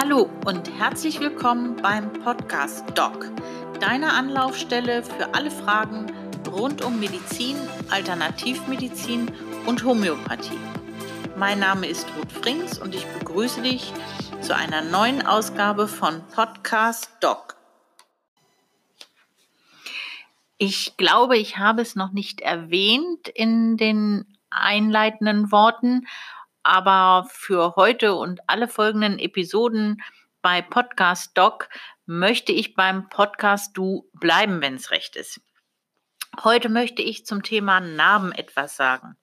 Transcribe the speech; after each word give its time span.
Hallo 0.00 0.30
und 0.46 0.70
herzlich 0.78 1.18
willkommen 1.18 1.74
beim 1.82 2.12
Podcast 2.12 2.84
Doc, 2.94 3.32
deiner 3.80 4.12
Anlaufstelle 4.12 5.02
für 5.02 5.34
alle 5.34 5.50
Fragen 5.50 6.06
rund 6.48 6.84
um 6.84 7.00
Medizin, 7.00 7.56
Alternativmedizin 7.90 9.28
und 9.66 9.82
Homöopathie. 9.82 10.60
Mein 11.36 11.58
Name 11.58 11.88
ist 11.88 12.06
Ruth 12.16 12.30
Frings 12.30 12.78
und 12.78 12.94
ich 12.94 13.04
begrüße 13.06 13.60
dich 13.62 13.92
zu 14.40 14.54
einer 14.54 14.82
neuen 14.82 15.26
Ausgabe 15.26 15.88
von 15.88 16.22
Podcast 16.32 17.10
Doc. 17.18 17.56
Ich 20.58 20.96
glaube, 20.96 21.36
ich 21.36 21.58
habe 21.58 21.82
es 21.82 21.96
noch 21.96 22.12
nicht 22.12 22.40
erwähnt 22.40 23.26
in 23.34 23.76
den 23.76 24.38
einleitenden 24.50 25.50
Worten 25.50 26.06
aber 26.68 27.26
für 27.30 27.76
heute 27.76 28.14
und 28.14 28.40
alle 28.46 28.68
folgenden 28.68 29.18
Episoden 29.18 30.02
bei 30.42 30.60
Podcast 30.60 31.30
Doc 31.34 31.70
möchte 32.04 32.52
ich 32.52 32.74
beim 32.74 33.08
Podcast 33.08 33.74
Du 33.74 34.10
bleiben, 34.12 34.60
wenn 34.60 34.74
es 34.74 34.90
recht 34.90 35.16
ist. 35.16 35.40
Heute 36.44 36.68
möchte 36.68 37.00
ich 37.00 37.24
zum 37.24 37.42
Thema 37.42 37.80
Narben 37.80 38.32
etwas 38.32 38.76
sagen. 38.76 39.16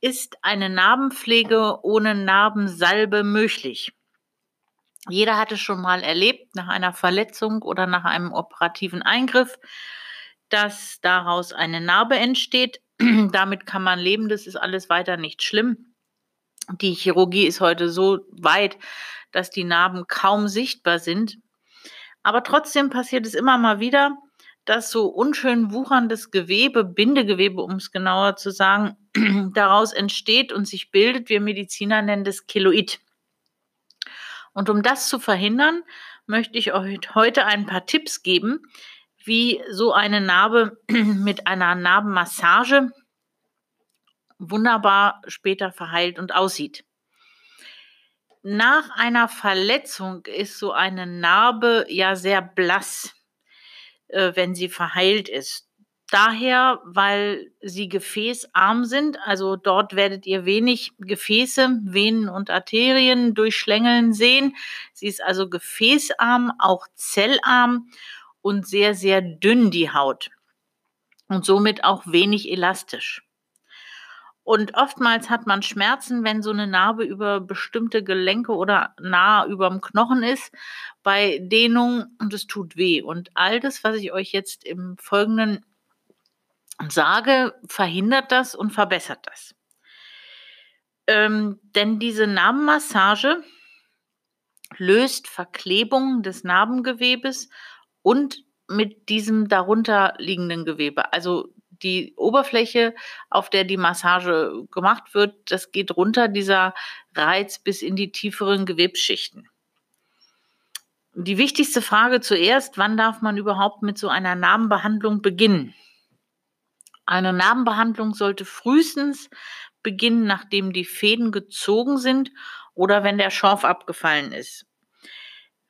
Ist 0.00 0.36
eine 0.42 0.70
Narbenpflege 0.70 1.80
ohne 1.82 2.14
Narbensalbe 2.14 3.24
möglich? 3.24 3.92
Jeder 5.08 5.38
hat 5.38 5.50
es 5.50 5.58
schon 5.58 5.80
mal 5.80 6.00
erlebt, 6.04 6.54
nach 6.54 6.68
einer 6.68 6.92
Verletzung 6.92 7.60
oder 7.62 7.88
nach 7.88 8.04
einem 8.04 8.32
operativen 8.32 9.02
Eingriff, 9.02 9.58
dass 10.48 11.00
daraus 11.00 11.52
eine 11.52 11.80
Narbe 11.80 12.16
entsteht. 12.16 12.80
Damit 13.32 13.66
kann 13.66 13.82
man 13.82 13.98
leben, 13.98 14.28
das 14.28 14.46
ist 14.46 14.56
alles 14.56 14.88
weiter 14.88 15.16
nicht 15.16 15.42
schlimm. 15.42 15.95
Die 16.80 16.94
Chirurgie 16.94 17.46
ist 17.46 17.60
heute 17.60 17.90
so 17.90 18.20
weit, 18.30 18.78
dass 19.32 19.50
die 19.50 19.64
Narben 19.64 20.06
kaum 20.06 20.48
sichtbar 20.48 20.98
sind. 20.98 21.38
Aber 22.22 22.42
trotzdem 22.42 22.90
passiert 22.90 23.26
es 23.26 23.34
immer 23.34 23.56
mal 23.58 23.78
wieder, 23.78 24.16
dass 24.64 24.90
so 24.90 25.06
unschön 25.06 25.72
wucherndes 25.72 26.32
Gewebe, 26.32 26.84
Bindegewebe, 26.84 27.62
um 27.62 27.76
es 27.76 27.92
genauer 27.92 28.36
zu 28.36 28.50
sagen, 28.50 28.96
daraus 29.54 29.92
entsteht 29.92 30.52
und 30.52 30.66
sich 30.66 30.90
bildet. 30.90 31.28
Wir 31.28 31.40
Mediziner 31.40 32.02
nennen 32.02 32.24
das 32.24 32.46
Keloid. 32.46 32.98
Und 34.52 34.68
um 34.68 34.82
das 34.82 35.08
zu 35.08 35.20
verhindern, 35.20 35.82
möchte 36.26 36.58
ich 36.58 36.72
euch 36.72 37.14
heute 37.14 37.46
ein 37.46 37.66
paar 37.66 37.86
Tipps 37.86 38.22
geben, 38.22 38.60
wie 39.24 39.62
so 39.70 39.92
eine 39.92 40.20
Narbe 40.20 40.80
mit 40.88 41.46
einer 41.46 41.76
Narbenmassage 41.76 42.90
wunderbar 44.38 45.22
später 45.26 45.72
verheilt 45.72 46.18
und 46.18 46.34
aussieht. 46.34 46.84
Nach 48.42 48.90
einer 48.90 49.28
Verletzung 49.28 50.24
ist 50.26 50.58
so 50.58 50.72
eine 50.72 51.06
Narbe 51.06 51.86
ja 51.88 52.14
sehr 52.14 52.42
blass, 52.42 53.12
äh, 54.08 54.32
wenn 54.34 54.54
sie 54.54 54.68
verheilt 54.68 55.28
ist. 55.28 55.66
Daher, 56.10 56.80
weil 56.84 57.50
sie 57.60 57.88
gefäßarm 57.88 58.84
sind, 58.84 59.18
also 59.24 59.56
dort 59.56 59.96
werdet 59.96 60.24
ihr 60.24 60.44
wenig 60.44 60.92
Gefäße, 60.98 61.80
Venen 61.82 62.28
und 62.28 62.48
Arterien 62.48 63.34
durchschlängeln 63.34 64.12
sehen. 64.12 64.54
Sie 64.92 65.08
ist 65.08 65.20
also 65.20 65.48
gefäßarm, 65.48 66.52
auch 66.60 66.86
zellarm 66.94 67.90
und 68.40 68.68
sehr, 68.68 68.94
sehr 68.94 69.20
dünn 69.20 69.72
die 69.72 69.90
Haut 69.90 70.30
und 71.26 71.44
somit 71.44 71.82
auch 71.82 72.04
wenig 72.06 72.48
elastisch. 72.52 73.25
Und 74.46 74.74
oftmals 74.76 75.28
hat 75.28 75.48
man 75.48 75.60
Schmerzen, 75.62 76.22
wenn 76.22 76.40
so 76.40 76.50
eine 76.50 76.68
Narbe 76.68 77.02
über 77.02 77.40
bestimmte 77.40 78.04
Gelenke 78.04 78.52
oder 78.52 78.94
nah 79.00 79.44
über 79.44 79.68
dem 79.68 79.80
Knochen 79.80 80.22
ist, 80.22 80.52
bei 81.02 81.40
Dehnung 81.42 82.04
und 82.20 82.32
es 82.32 82.46
tut 82.46 82.76
weh. 82.76 83.02
Und 83.02 83.32
all 83.34 83.58
das, 83.58 83.82
was 83.82 83.96
ich 83.96 84.12
euch 84.12 84.30
jetzt 84.30 84.64
im 84.64 84.96
Folgenden 84.98 85.66
sage, 86.88 87.54
verhindert 87.66 88.30
das 88.30 88.54
und 88.54 88.70
verbessert 88.70 89.26
das. 89.26 89.56
Ähm, 91.08 91.58
denn 91.74 91.98
diese 91.98 92.28
Narbenmassage 92.28 93.42
löst 94.78 95.26
Verklebung 95.26 96.22
des 96.22 96.44
Narbengewebes 96.44 97.48
und 98.02 98.44
mit 98.68 99.08
diesem 99.08 99.48
darunter 99.48 100.14
liegenden 100.18 100.64
Gewebe. 100.64 101.12
Also 101.12 101.52
die 101.82 102.14
Oberfläche, 102.16 102.94
auf 103.30 103.50
der 103.50 103.64
die 103.64 103.76
Massage 103.76 104.66
gemacht 104.70 105.14
wird, 105.14 105.50
das 105.50 105.72
geht 105.72 105.96
runter, 105.96 106.28
dieser 106.28 106.74
Reiz 107.14 107.58
bis 107.58 107.82
in 107.82 107.96
die 107.96 108.12
tieferen 108.12 108.66
Gewebsschichten. 108.66 109.48
Die 111.14 111.38
wichtigste 111.38 111.80
Frage 111.80 112.20
zuerst, 112.20 112.76
wann 112.76 112.96
darf 112.96 113.22
man 113.22 113.38
überhaupt 113.38 113.82
mit 113.82 113.96
so 113.96 114.08
einer 114.08 114.34
Narbenbehandlung 114.34 115.22
beginnen? 115.22 115.74
Eine 117.06 117.32
Narbenbehandlung 117.32 118.12
sollte 118.12 118.44
frühestens 118.44 119.30
beginnen, 119.82 120.24
nachdem 120.26 120.72
die 120.72 120.84
Fäden 120.84 121.32
gezogen 121.32 121.96
sind 121.96 122.32
oder 122.74 123.04
wenn 123.04 123.16
der 123.16 123.30
Schorf 123.30 123.64
abgefallen 123.64 124.32
ist. 124.32 124.66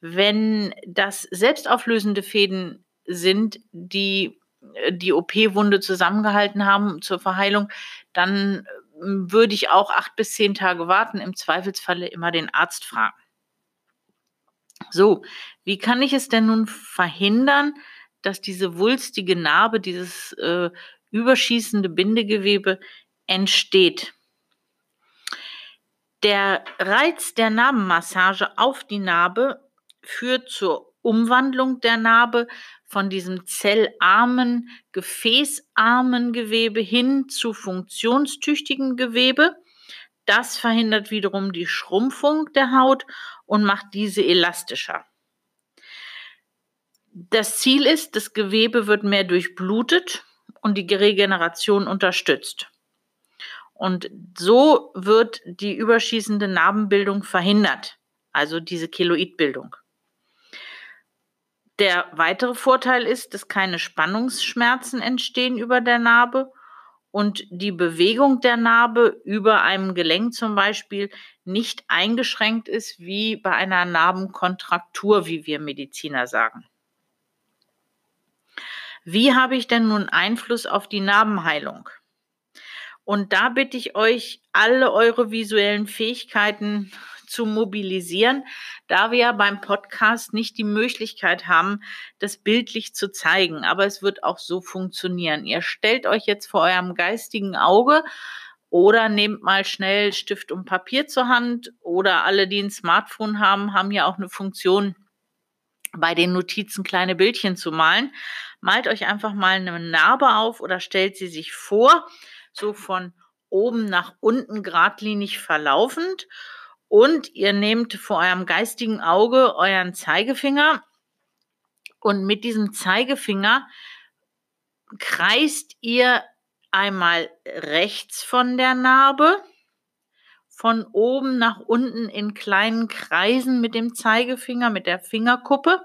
Wenn 0.00 0.75
das 0.87 1.22
selbstauflösende 1.31 2.22
Fäden 2.22 2.84
sind, 3.06 3.61
die 3.72 4.41
die 4.91 5.12
OP-Wunde 5.12 5.81
zusammengehalten 5.81 6.66
haben 6.66 7.03
zur 7.03 7.19
Verheilung, 7.19 7.69
dann 8.12 8.66
ähm, 9.03 9.31
würde 9.31 9.54
ich 9.54 9.69
auch 9.69 9.91
acht 9.91 10.16
bis 10.16 10.32
zehn 10.32 10.54
Tage 10.54 10.88
warten, 10.88 11.19
im 11.19 11.37
Zweifelsfalle 11.37 12.06
immer 12.09 12.31
den 12.31 12.53
Arzt 12.53 12.84
fragen. 12.84 13.16
So, 14.91 15.25
wie 15.65 15.78
kann 15.78 16.03
ich 16.03 16.12
es 16.12 16.28
denn 16.28 16.47
nun 16.47 16.66
verhindern, 16.66 17.75
dass 18.22 18.41
diese 18.41 18.78
wulstige 18.78 19.37
Narbe, 19.37 19.81
dieses 19.81 20.32
äh, 20.34 20.71
überschießende 21.10 21.88
Bindegewebe 21.88 22.78
entsteht? 23.27 24.15
Der 26.22 26.65
Reiz 26.78 27.34
der 27.34 27.50
Narbenmassage 27.50 28.59
auf 28.59 28.84
die 28.84 28.98
Narbe 28.98 29.60
führt 30.03 30.50
zur 30.50 30.93
Umwandlung 31.06 31.81
der 31.81 31.97
Narbe 31.97 32.49
von 32.84 33.09
diesem 33.09 33.47
zellarmen, 33.47 34.69
gefäßarmen 34.93 36.33
Gewebe 36.33 36.81
hin 36.81 37.28
zu 37.28 37.53
funktionstüchtigen 37.53 38.97
Gewebe. 38.97 39.55
Das 40.25 40.59
verhindert 40.59 41.11
wiederum 41.11 41.53
die 41.53 41.66
Schrumpfung 41.66 42.53
der 42.55 42.72
Haut 42.72 43.06
und 43.45 43.65
macht 43.65 43.87
diese 43.95 44.22
elastischer. 44.22 45.06
Das 47.12 47.59
Ziel 47.59 47.87
ist, 47.87 48.16
das 48.16 48.34
Gewebe 48.34 48.87
wird 48.87 49.05
mehr 49.05 49.25
durchblutet 49.25 50.25
und 50.61 50.77
die 50.77 50.95
Regeneration 50.95 51.87
unterstützt. 51.87 52.69
Und 53.72 54.11
so 54.37 54.91
wird 54.95 55.41
die 55.45 55.77
überschießende 55.77 56.49
Narbenbildung 56.49 57.22
verhindert, 57.22 57.99
also 58.33 58.59
diese 58.59 58.89
Keloidbildung. 58.89 59.77
Der 61.79 62.07
weitere 62.13 62.55
Vorteil 62.55 63.03
ist, 63.03 63.35
dass 63.35 63.49
keine 63.49 63.79
Spannungsschmerzen 63.79 65.03
entstehen 65.03 65.59
über 65.59 65.81
der 65.81 65.99
Narbe 65.99 66.53
und 67.11 67.45
die 67.51 67.73
Bewegung 67.73 68.41
der 68.41 68.57
Narbe 68.57 69.21
über 69.25 69.63
einem 69.63 69.95
Gelenk 69.95 70.35
zum 70.35 70.55
Beispiel 70.55 71.11
nicht 71.45 71.85
eingeschränkt 71.89 72.69
ist 72.69 72.99
wie 72.99 73.37
bei 73.37 73.53
einer 73.53 73.85
Narbenkontraktur, 73.85 75.27
wie 75.27 75.47
wir 75.47 75.61
Mediziner 75.61 76.27
sagen. 76.27 76.67
Wie 79.05 79.35
habe 79.35 79.55
ich 79.57 79.69
denn 79.69 79.87
nun 79.87 80.09
Einfluss 80.09 80.67
auf 80.67 80.89
die 80.89 81.01
Narbenheilung? 81.01 81.89
Und 83.05 83.33
da 83.33 83.51
bitte 83.51 83.77
ich 83.77 83.95
euch, 83.95 84.41
alle 84.53 84.93
eure 84.93 85.31
visuellen 85.31 85.87
Fähigkeiten 85.87 86.91
zu 87.27 87.47
mobilisieren, 87.47 88.45
da 88.87 89.11
wir 89.11 89.33
beim 89.33 89.61
Podcast 89.61 90.33
nicht 90.33 90.59
die 90.59 90.65
Möglichkeit 90.65 91.47
haben, 91.47 91.81
das 92.19 92.39
bildlich 92.39 92.95
zu 92.95 93.11
zeigen. 93.11 93.65
Aber 93.65 93.87
es 93.87 94.03
wird 94.03 94.25
auch 94.25 94.39
so 94.39 94.61
funktionieren. 94.61 95.45
Ihr 95.45 95.63
stellt 95.63 96.07
euch 96.07 96.27
jetzt 96.27 96.47
vor 96.47 96.63
eurem 96.63 96.95
geistigen 96.95 97.57
Auge 97.57 98.03
oder 98.71 99.09
nehmt 99.09 99.43
mal 99.43 99.65
schnell 99.65 100.13
Stift 100.13 100.53
und 100.53 100.65
Papier 100.65 101.07
zur 101.07 101.28
Hand 101.28 101.73
oder 101.81 102.25
alle, 102.25 102.49
die 102.49 102.63
ein 102.63 102.71
Smartphone 102.71 103.41
haben, 103.41 103.75
haben 103.75 103.91
ja 103.91 104.07
auch 104.07 104.17
eine 104.17 104.29
Funktion, 104.29 104.95
bei 105.99 106.15
den 106.15 106.33
Notizen 106.33 106.84
kleine 106.84 107.15
Bildchen 107.15 107.57
zu 107.57 107.72
malen. 107.72 108.15
Malt 108.61 108.87
euch 108.87 109.07
einfach 109.07 109.33
mal 109.33 109.57
eine 109.57 109.79
Narbe 109.79 110.37
auf 110.37 110.61
oder 110.61 110.81
stellt 110.81 111.17
sie 111.17 111.29
sich 111.29 111.53
vor, 111.53 112.07
so 112.53 112.72
von 112.72 113.13
oben 113.49 113.87
nach 113.87 114.15
unten 114.21 114.63
geradlinig 114.63 115.39
verlaufend 115.39 116.27
und 116.88 117.34
ihr 117.34 117.53
nehmt 117.53 117.94
vor 117.94 118.18
eurem 118.18 118.47
geistigen 118.47 119.00
Auge 119.00 119.56
euren 119.56 119.94
Zeigefinger 119.94 120.83
und 122.00 122.24
mit 122.24 122.44
diesem 122.44 122.72
Zeigefinger 122.72 123.66
kreist 124.98 125.77
ihr 125.80 126.22
einmal 126.71 127.30
rechts 127.44 128.22
von 128.22 128.56
der 128.56 128.74
Narbe, 128.74 129.42
von 130.48 130.84
oben 130.92 131.38
nach 131.38 131.59
unten 131.59 132.09
in 132.09 132.34
kleinen 132.34 132.88
Kreisen 132.88 133.60
mit 133.60 133.74
dem 133.74 133.94
Zeigefinger, 133.94 134.71
mit 134.71 134.86
der 134.86 135.00
Fingerkuppe. 135.00 135.83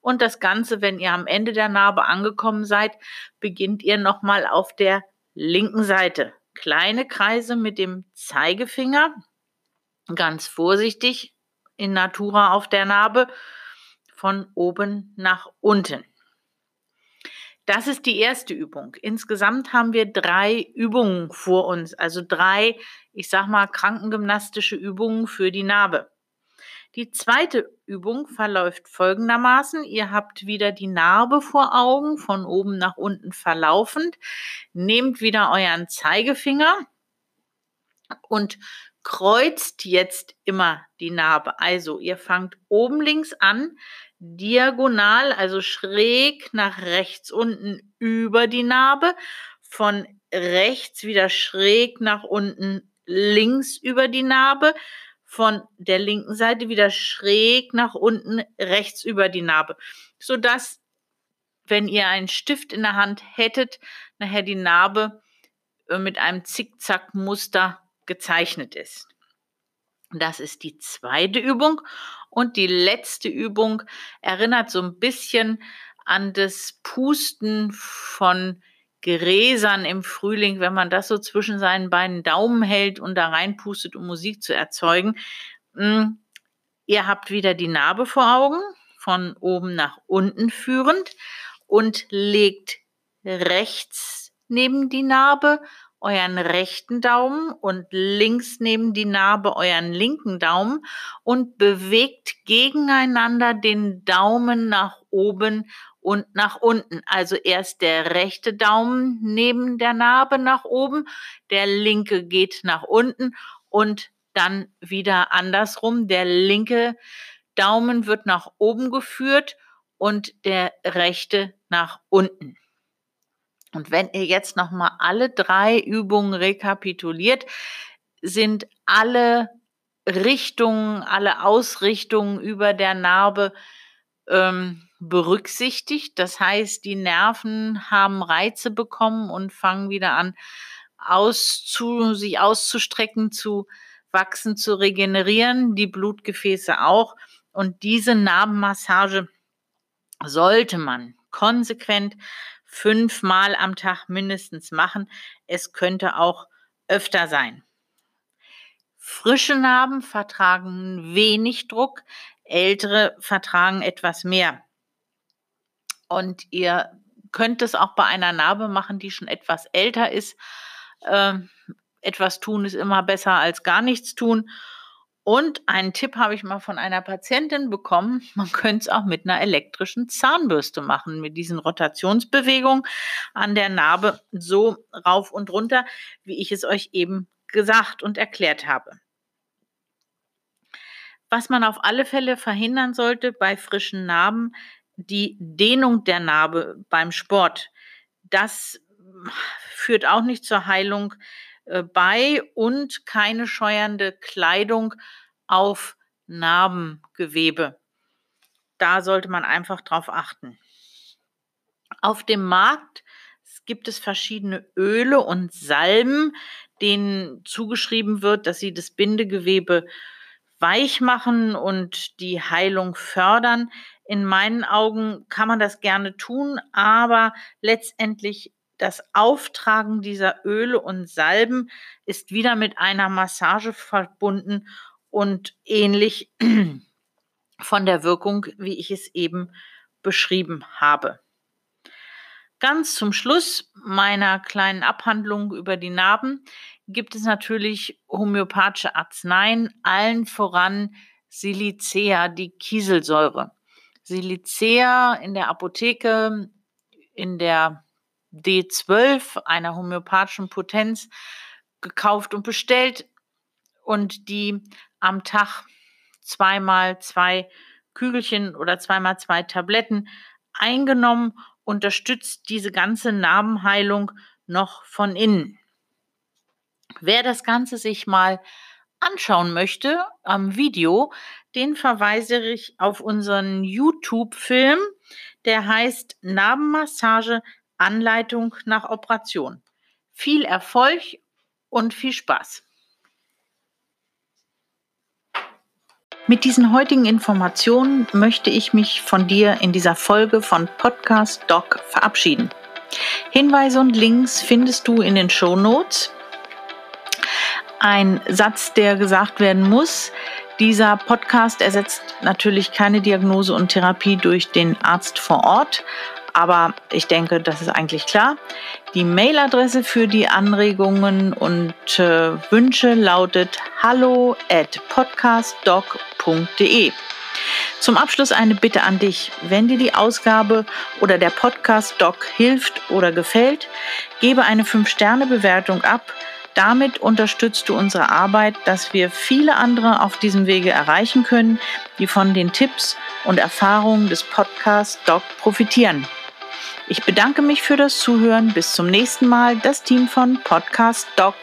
Und 0.00 0.22
das 0.22 0.40
Ganze, 0.40 0.80
wenn 0.80 0.98
ihr 0.98 1.12
am 1.12 1.26
Ende 1.26 1.52
der 1.52 1.68
Narbe 1.68 2.04
angekommen 2.04 2.64
seid, 2.64 2.92
beginnt 3.40 3.82
ihr 3.82 3.98
nochmal 3.98 4.46
auf 4.46 4.74
der 4.74 5.02
linken 5.34 5.84
Seite. 5.84 6.32
Kleine 6.54 7.06
Kreise 7.06 7.56
mit 7.56 7.78
dem 7.78 8.04
Zeigefinger, 8.14 9.14
ganz 10.14 10.46
vorsichtig 10.46 11.34
in 11.76 11.92
Natura 11.92 12.52
auf 12.52 12.68
der 12.68 12.84
Narbe, 12.84 13.28
von 14.14 14.46
oben 14.54 15.12
nach 15.16 15.48
unten. 15.60 16.04
Das 17.66 17.88
ist 17.88 18.06
die 18.06 18.18
erste 18.18 18.54
Übung. 18.54 18.96
Insgesamt 19.02 19.72
haben 19.72 19.92
wir 19.92 20.06
drei 20.06 20.60
Übungen 20.74 21.30
vor 21.32 21.66
uns, 21.66 21.94
also 21.94 22.22
drei, 22.26 22.78
ich 23.12 23.28
sag 23.28 23.46
mal, 23.46 23.66
krankengymnastische 23.66 24.76
Übungen 24.76 25.26
für 25.26 25.50
die 25.50 25.62
Narbe. 25.62 26.10
Die 26.94 27.10
zweite 27.10 27.70
Übung 27.86 28.26
verläuft 28.26 28.88
folgendermaßen. 28.88 29.82
Ihr 29.84 30.10
habt 30.10 30.46
wieder 30.46 30.72
die 30.72 30.88
Narbe 30.88 31.40
vor 31.40 31.74
Augen, 31.74 32.18
von 32.18 32.44
oben 32.44 32.76
nach 32.78 32.96
unten 32.96 33.32
verlaufend. 33.32 34.18
Nehmt 34.72 35.20
wieder 35.20 35.50
euren 35.50 35.88
Zeigefinger 35.88 36.74
und 38.28 38.58
kreuzt 39.02 39.84
jetzt 39.84 40.34
immer 40.44 40.84
die 41.00 41.10
Narbe. 41.10 41.58
Also 41.58 41.98
ihr 41.98 42.16
fangt 42.16 42.56
oben 42.68 43.00
links 43.00 43.32
an, 43.34 43.76
diagonal, 44.18 45.32
also 45.32 45.60
schräg 45.60 46.52
nach 46.52 46.82
rechts 46.82 47.30
unten 47.30 47.94
über 47.98 48.46
die 48.46 48.62
Narbe, 48.62 49.14
von 49.62 50.06
rechts 50.32 51.02
wieder 51.02 51.28
schräg 51.28 52.00
nach 52.00 52.22
unten 52.22 52.92
links 53.04 53.76
über 53.76 54.08
die 54.08 54.22
Narbe, 54.22 54.74
von 55.24 55.62
der 55.78 55.98
linken 55.98 56.34
Seite 56.34 56.68
wieder 56.68 56.90
schräg 56.90 57.72
nach 57.72 57.94
unten 57.94 58.44
rechts 58.60 59.02
über 59.02 59.28
die 59.28 59.42
Narbe, 59.42 59.76
sodass, 60.18 60.80
wenn 61.64 61.88
ihr 61.88 62.06
einen 62.06 62.28
Stift 62.28 62.72
in 62.72 62.82
der 62.82 62.96
Hand 62.96 63.22
hättet, 63.34 63.80
nachher 64.18 64.42
die 64.42 64.54
Narbe 64.54 65.22
äh, 65.88 65.98
mit 65.98 66.18
einem 66.18 66.44
Zickzackmuster 66.44 67.80
gezeichnet 68.06 68.74
ist. 68.74 69.08
Das 70.12 70.40
ist 70.40 70.62
die 70.62 70.78
zweite 70.78 71.38
Übung. 71.38 71.80
Und 72.30 72.56
die 72.56 72.66
letzte 72.66 73.28
Übung 73.28 73.82
erinnert 74.20 74.70
so 74.70 74.80
ein 74.80 74.98
bisschen 74.98 75.62
an 76.04 76.32
das 76.32 76.80
Pusten 76.82 77.72
von 77.72 78.62
Gräsern 79.02 79.84
im 79.84 80.02
Frühling, 80.02 80.60
wenn 80.60 80.74
man 80.74 80.88
das 80.88 81.08
so 81.08 81.18
zwischen 81.18 81.58
seinen 81.58 81.90
beiden 81.90 82.22
Daumen 82.22 82.62
hält 82.62 83.00
und 83.00 83.16
da 83.16 83.28
reinpustet, 83.28 83.96
um 83.96 84.06
Musik 84.06 84.42
zu 84.42 84.54
erzeugen. 84.54 85.18
Hm, 85.74 86.24
ihr 86.86 87.06
habt 87.06 87.30
wieder 87.30 87.54
die 87.54 87.68
Narbe 87.68 88.06
vor 88.06 88.34
Augen, 88.36 88.60
von 88.98 89.36
oben 89.40 89.74
nach 89.74 89.98
unten 90.06 90.50
führend 90.50 91.10
und 91.66 92.06
legt 92.10 92.78
rechts 93.24 94.32
neben 94.46 94.88
die 94.88 95.02
Narbe 95.02 95.60
euren 96.02 96.36
rechten 96.36 97.00
Daumen 97.00 97.52
und 97.52 97.86
links 97.90 98.58
neben 98.60 98.92
die 98.92 99.04
Narbe 99.04 99.56
euren 99.56 99.92
linken 99.92 100.38
Daumen 100.38 100.84
und 101.22 101.58
bewegt 101.58 102.44
gegeneinander 102.44 103.54
den 103.54 104.04
Daumen 104.04 104.68
nach 104.68 105.00
oben 105.10 105.70
und 106.00 106.26
nach 106.34 106.56
unten. 106.56 107.00
Also 107.06 107.36
erst 107.36 107.80
der 107.80 108.14
rechte 108.14 108.54
Daumen 108.54 109.18
neben 109.22 109.78
der 109.78 109.94
Narbe 109.94 110.38
nach 110.38 110.64
oben, 110.64 111.06
der 111.50 111.66
linke 111.66 112.24
geht 112.24 112.60
nach 112.64 112.82
unten 112.82 113.34
und 113.68 114.10
dann 114.34 114.66
wieder 114.80 115.32
andersrum. 115.32 116.08
Der 116.08 116.24
linke 116.24 116.96
Daumen 117.54 118.06
wird 118.06 118.26
nach 118.26 118.48
oben 118.58 118.90
geführt 118.90 119.56
und 119.98 120.44
der 120.44 120.72
rechte 120.84 121.54
nach 121.68 122.00
unten. 122.08 122.56
Und 123.74 123.90
wenn 123.90 124.10
ihr 124.12 124.26
jetzt 124.26 124.56
nochmal 124.56 124.92
alle 124.98 125.30
drei 125.30 125.78
Übungen 125.78 126.34
rekapituliert, 126.34 127.46
sind 128.20 128.66
alle 128.86 129.48
Richtungen, 130.06 131.02
alle 131.02 131.44
Ausrichtungen 131.44 132.40
über 132.40 132.74
der 132.74 132.94
Narbe 132.94 133.52
ähm, 134.28 134.88
berücksichtigt. 134.98 136.18
Das 136.18 136.38
heißt, 136.38 136.84
die 136.84 136.96
Nerven 136.96 137.90
haben 137.90 138.22
Reize 138.22 138.70
bekommen 138.70 139.30
und 139.30 139.52
fangen 139.52 139.90
wieder 139.90 140.12
an, 140.12 140.34
auszu, 140.98 142.14
sich 142.14 142.38
auszustrecken, 142.38 143.32
zu 143.32 143.66
wachsen, 144.12 144.56
zu 144.56 144.74
regenerieren, 144.74 145.74
die 145.74 145.86
Blutgefäße 145.86 146.80
auch. 146.80 147.16
Und 147.52 147.82
diese 147.82 148.14
Narbenmassage 148.14 149.28
sollte 150.24 150.78
man 150.78 151.14
konsequent 151.30 152.14
fünfmal 152.72 153.54
am 153.54 153.76
Tag 153.76 154.08
mindestens 154.08 154.72
machen. 154.72 155.10
Es 155.46 155.74
könnte 155.74 156.16
auch 156.16 156.48
öfter 156.88 157.28
sein. 157.28 157.62
Frische 158.96 159.56
Narben 159.56 160.00
vertragen 160.00 161.14
wenig 161.14 161.68
Druck, 161.68 162.02
ältere 162.44 163.14
vertragen 163.20 163.82
etwas 163.82 164.24
mehr. 164.24 164.64
Und 166.08 166.44
ihr 166.50 166.98
könnt 167.30 167.60
es 167.60 167.74
auch 167.74 167.94
bei 167.94 168.04
einer 168.04 168.32
Narbe 168.32 168.68
machen, 168.68 168.98
die 168.98 169.10
schon 169.10 169.28
etwas 169.28 169.66
älter 169.66 170.10
ist. 170.10 170.36
Ähm, 171.06 171.50
etwas 172.00 172.40
tun 172.40 172.64
ist 172.64 172.74
immer 172.74 173.02
besser 173.02 173.32
als 173.32 173.62
gar 173.62 173.82
nichts 173.82 174.14
tun. 174.14 174.48
Und 175.24 175.62
einen 175.66 175.92
Tipp 175.92 176.16
habe 176.16 176.34
ich 176.34 176.42
mal 176.42 176.58
von 176.58 176.78
einer 176.78 177.00
Patientin 177.00 177.70
bekommen. 177.70 178.22
Man 178.34 178.50
könnte 178.50 178.82
es 178.82 178.88
auch 178.88 179.04
mit 179.04 179.24
einer 179.24 179.40
elektrischen 179.40 180.08
Zahnbürste 180.08 180.80
machen, 180.80 181.20
mit 181.20 181.36
diesen 181.36 181.58
Rotationsbewegungen 181.58 182.82
an 183.34 183.54
der 183.54 183.68
Narbe 183.68 184.20
so 184.32 184.76
rauf 185.06 185.30
und 185.32 185.50
runter, 185.50 185.84
wie 186.24 186.40
ich 186.40 186.50
es 186.50 186.64
euch 186.64 186.90
eben 186.92 187.28
gesagt 187.48 188.02
und 188.02 188.18
erklärt 188.18 188.66
habe. 188.66 188.90
Was 191.30 191.48
man 191.48 191.64
auf 191.64 191.82
alle 191.82 192.04
Fälle 192.04 192.36
verhindern 192.36 192.92
sollte 192.92 193.32
bei 193.32 193.56
frischen 193.56 194.04
Narben, 194.04 194.52
die 194.96 195.36
Dehnung 195.40 196.04
der 196.04 196.20
Narbe 196.20 196.84
beim 196.90 197.12
Sport. 197.12 197.70
Das 198.24 198.80
führt 199.60 200.04
auch 200.06 200.22
nicht 200.22 200.44
zur 200.44 200.66
Heilung 200.66 201.14
äh, 201.64 201.82
bei 201.82 202.42
und 202.54 203.06
keine 203.06 203.46
scheuernde 203.46 204.12
Kleidung 204.12 204.94
auf 205.46 205.96
Narbengewebe. 206.26 207.78
Da 208.78 209.02
sollte 209.02 209.28
man 209.28 209.44
einfach 209.44 209.80
drauf 209.80 210.08
achten. 210.08 210.58
Auf 212.00 212.24
dem 212.24 212.44
Markt 212.44 213.04
gibt 213.64 213.86
es 213.86 213.98
verschiedene 213.98 214.66
Öle 214.76 215.20
und 215.20 215.52
Salben, 215.52 216.34
denen 216.80 217.44
zugeschrieben 217.44 218.22
wird, 218.22 218.46
dass 218.46 218.58
sie 218.58 218.74
das 218.74 218.90
Bindegewebe 218.90 219.86
weich 220.58 221.00
machen 221.00 221.54
und 221.54 222.20
die 222.20 222.40
Heilung 222.40 222.94
fördern. 222.94 223.70
In 224.04 224.24
meinen 224.24 224.64
Augen 224.64 225.26
kann 225.28 225.48
man 225.48 225.58
das 225.58 225.80
gerne 225.80 226.16
tun, 226.16 226.60
aber 226.72 227.34
letztendlich 227.60 228.52
das 228.82 229.00
Auftragen 229.12 230.02
dieser 230.02 230.44
Öle 230.44 230.80
und 230.80 231.08
Salben 231.08 231.70
ist 232.04 232.32
wieder 232.32 232.56
mit 232.56 232.78
einer 232.78 233.08
Massage 233.08 233.72
verbunden 233.72 234.66
und 235.08 235.54
ähnlich 235.64 236.32
von 237.60 237.86
der 237.86 238.02
Wirkung, 238.02 238.46
wie 238.58 238.76
ich 238.76 238.90
es 238.90 239.06
eben 239.14 239.52
beschrieben 240.02 240.64
habe. 240.74 241.20
Ganz 242.58 242.96
zum 242.96 243.12
Schluss 243.12 243.70
meiner 243.74 244.40
kleinen 244.40 244.82
Abhandlung 244.82 245.54
über 245.54 245.76
die 245.76 245.90
Narben 245.90 246.44
gibt 246.88 247.14
es 247.14 247.22
natürlich 247.22 248.00
homöopathische 248.08 248.96
Arzneien, 248.96 249.72
allen 249.84 250.26
voran 250.26 250.96
Silicea, 251.28 252.26
die 252.26 252.50
Kieselsäure. 252.50 253.52
Silicea 254.02 255.14
in 255.14 255.34
der 255.34 255.48
Apotheke, 255.48 256.50
in 257.14 257.38
der 257.38 257.84
D12 258.32 259.42
einer 259.44 259.76
homöopathischen 259.76 260.48
Potenz 260.48 261.08
gekauft 261.80 262.34
und 262.34 262.42
bestellt 262.42 263.08
und 263.84 264.28
die 264.28 264.62
am 265.00 265.24
Tag 265.24 265.64
zweimal 266.20 266.98
zwei 267.00 267.48
Kügelchen 267.94 268.56
oder 268.56 268.78
zweimal 268.78 269.18
zwei 269.18 269.42
Tabletten 269.42 270.08
eingenommen, 270.54 271.32
unterstützt 271.64 272.48
diese 272.48 272.72
ganze 272.72 273.12
Narbenheilung 273.12 274.12
noch 274.46 274.84
von 274.84 275.16
innen. 275.16 275.58
Wer 277.00 277.22
das 277.22 277.44
Ganze 277.44 277.78
sich 277.78 278.06
mal 278.06 278.40
anschauen 279.00 279.52
möchte 279.52 280.04
am 280.22 280.56
Video, 280.56 281.12
den 281.54 281.74
verweise 281.76 282.38
ich 282.38 282.74
auf 282.78 283.00
unseren 283.00 283.64
YouTube-Film, 283.64 284.78
der 285.44 285.66
heißt 285.66 286.18
Narbenmassage 286.22 287.42
Anleitung 287.82 288.54
nach 288.64 288.88
Operation. 288.88 289.62
Viel 290.12 290.44
Erfolg 290.44 291.02
und 291.68 291.94
viel 291.94 292.12
Spaß! 292.12 292.62
Mit 296.28 296.44
diesen 296.44 296.72
heutigen 296.72 297.04
Informationen 297.04 298.06
möchte 298.12 298.48
ich 298.48 298.72
mich 298.72 299.02
von 299.02 299.26
dir 299.26 299.58
in 299.60 299.72
dieser 299.72 299.96
Folge 299.96 300.40
von 300.40 300.68
Podcast 300.78 301.42
Doc 301.48 301.80
verabschieden. 301.88 302.48
Hinweise 303.32 303.80
und 303.80 303.96
Links 303.96 304.40
findest 304.40 304.86
du 304.86 305.02
in 305.02 305.16
den 305.16 305.30
Show 305.30 305.56
Notes. 305.56 306.12
Ein 307.80 308.20
Satz, 308.28 308.72
der 308.72 308.94
gesagt 308.94 309.40
werden 309.40 309.68
muss. 309.68 310.12
Dieser 310.60 310.96
Podcast 310.96 311.60
ersetzt 311.60 312.02
natürlich 312.22 312.70
keine 312.70 313.00
Diagnose 313.00 313.52
und 313.52 313.72
Therapie 313.72 314.16
durch 314.16 314.52
den 314.52 314.80
Arzt 314.80 315.18
vor 315.18 315.42
Ort, 315.42 315.82
aber 316.32 316.74
ich 316.90 317.06
denke, 317.06 317.40
das 317.40 317.60
ist 317.60 317.68
eigentlich 317.68 318.06
klar. 318.06 318.36
Die 318.94 319.04
Mailadresse 319.04 319.84
für 319.84 320.08
die 320.08 320.28
Anregungen 320.28 321.32
und 321.32 321.74
äh, 321.98 322.32
Wünsche 322.50 322.94
lautet 322.94 323.58
hallo 323.82 324.36
at 324.50 324.80
podcastdoc.de. 324.88 326.92
Zum 327.80 327.96
Abschluss 327.96 328.32
eine 328.32 328.54
Bitte 328.54 328.82
an 328.82 328.98
dich. 328.98 329.32
Wenn 329.42 329.68
dir 329.68 329.78
die 329.78 329.94
Ausgabe 329.94 330.64
oder 331.00 331.18
der 331.18 331.30
Podcast 331.30 331.94
Doc 331.98 332.26
hilft 332.36 332.90
oder 332.90 333.12
gefällt, 333.12 333.68
gebe 334.20 334.42
eine 334.42 334.64
5-Sterne-Bewertung 334.64 335.82
ab. 335.82 336.12
Damit 336.54 336.98
unterstützt 336.98 337.68
du 337.68 337.76
unsere 337.76 338.10
Arbeit, 338.10 338.54
dass 338.66 338.92
wir 338.92 339.10
viele 339.10 339.56
andere 339.56 340.02
auf 340.02 340.18
diesem 340.18 340.46
Wege 340.46 340.70
erreichen 340.70 341.24
können, 341.24 341.58
die 341.98 342.06
von 342.06 342.34
den 342.34 342.52
Tipps 342.52 342.96
und 343.24 343.38
Erfahrungen 343.38 344.08
des 344.08 344.22
Podcast 344.22 345.00
Doc 345.06 345.22
profitieren. 345.38 346.06
Ich 346.88 347.04
bedanke 347.04 347.42
mich 347.42 347.62
für 347.62 347.76
das 347.76 347.98
Zuhören. 347.98 348.52
Bis 348.52 348.72
zum 348.72 348.86
nächsten 348.86 349.28
Mal. 349.28 349.56
Das 349.56 349.82
Team 349.82 350.08
von 350.08 350.40
Podcast 350.42 351.06
Doc. 351.16 351.34